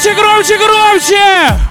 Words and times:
Громче, 0.00 0.14
громче, 0.14 0.56
громче! 0.56 1.69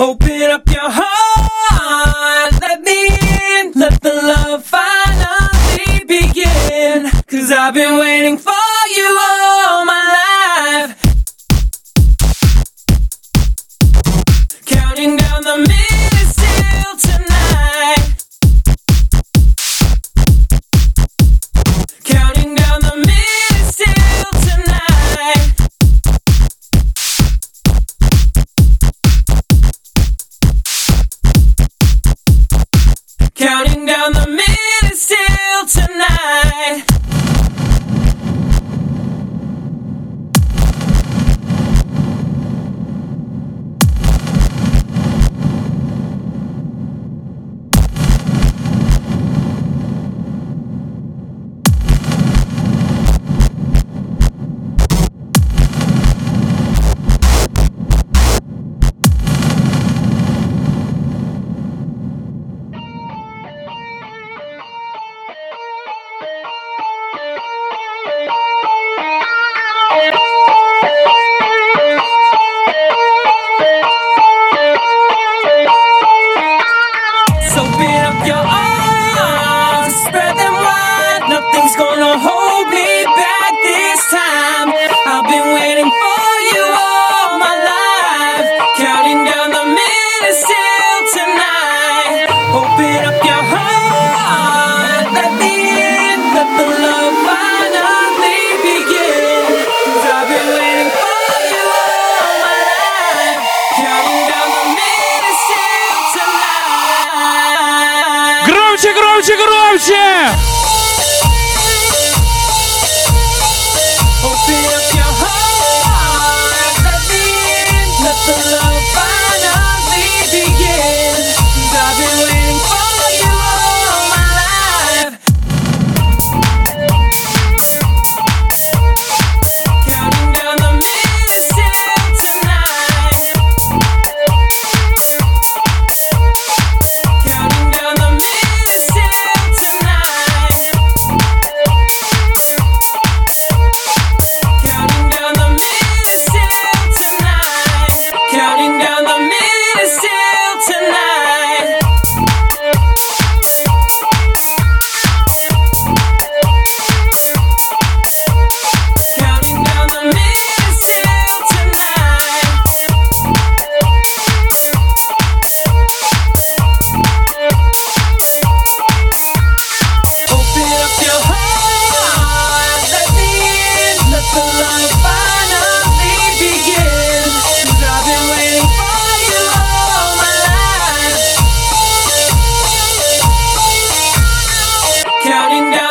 Open 0.00 0.42
up 0.42 0.68
your 0.70 0.88
heart, 0.88 2.60
let 2.60 2.82
me 2.82 3.08
in, 3.08 3.72
let 3.74 4.00
the 4.00 4.14
love 4.14 4.64
finally 4.64 6.04
begin. 6.04 7.10
Cause 7.26 7.50
I've 7.50 7.74
been 7.74 7.98
waiting 7.98 8.38
for 8.38 8.57
Counting 33.38 33.86
down 33.86 34.12
the 34.14 34.26
minutes 34.26 35.06
till 35.06 35.84
tonight. 35.84 36.97
Nothing's 81.67 81.75
gonna 81.75 82.17
hold 82.17 82.69
me 82.69 83.03
back 83.03 83.51
this 83.63 83.99
time. 84.07 84.71
I've 85.11 85.27
been 85.27 85.53
waiting 85.53 85.91
for 85.91 86.31
you 86.55 86.63
all 86.71 87.37
my 87.37 87.51
life, 87.51 88.47
counting 88.79 89.27
down 89.27 89.51
the 89.51 89.65
minutes 89.67 90.39
till 90.47 90.99
tonight. 91.19 92.31
Open 92.55 92.95
up 93.03 93.19
your 93.27 93.43
heart, 93.43 95.11
let 95.11 95.35
me 95.35 95.51
in, 95.67 96.31
let 96.31 96.47
the 96.47 96.63
love 96.63 97.15
finally 97.27 98.43
begin. 98.63 99.43
i 99.99 100.15
I've 100.15 100.31
been 100.31 100.47
waiting 100.47 100.91
for 100.95 101.27
you 101.51 101.63
all 101.75 102.39
my 102.39 102.55
life, 102.71 103.43
counting 103.83 104.23
down 104.31 104.47
the 104.47 104.63
minutes 104.79 105.43
till 105.51 105.99
tonight. 106.15 106.47
Громче, 108.47 108.95
громче, 108.95 109.35
громче! 109.35 110.36
Down 185.66 185.87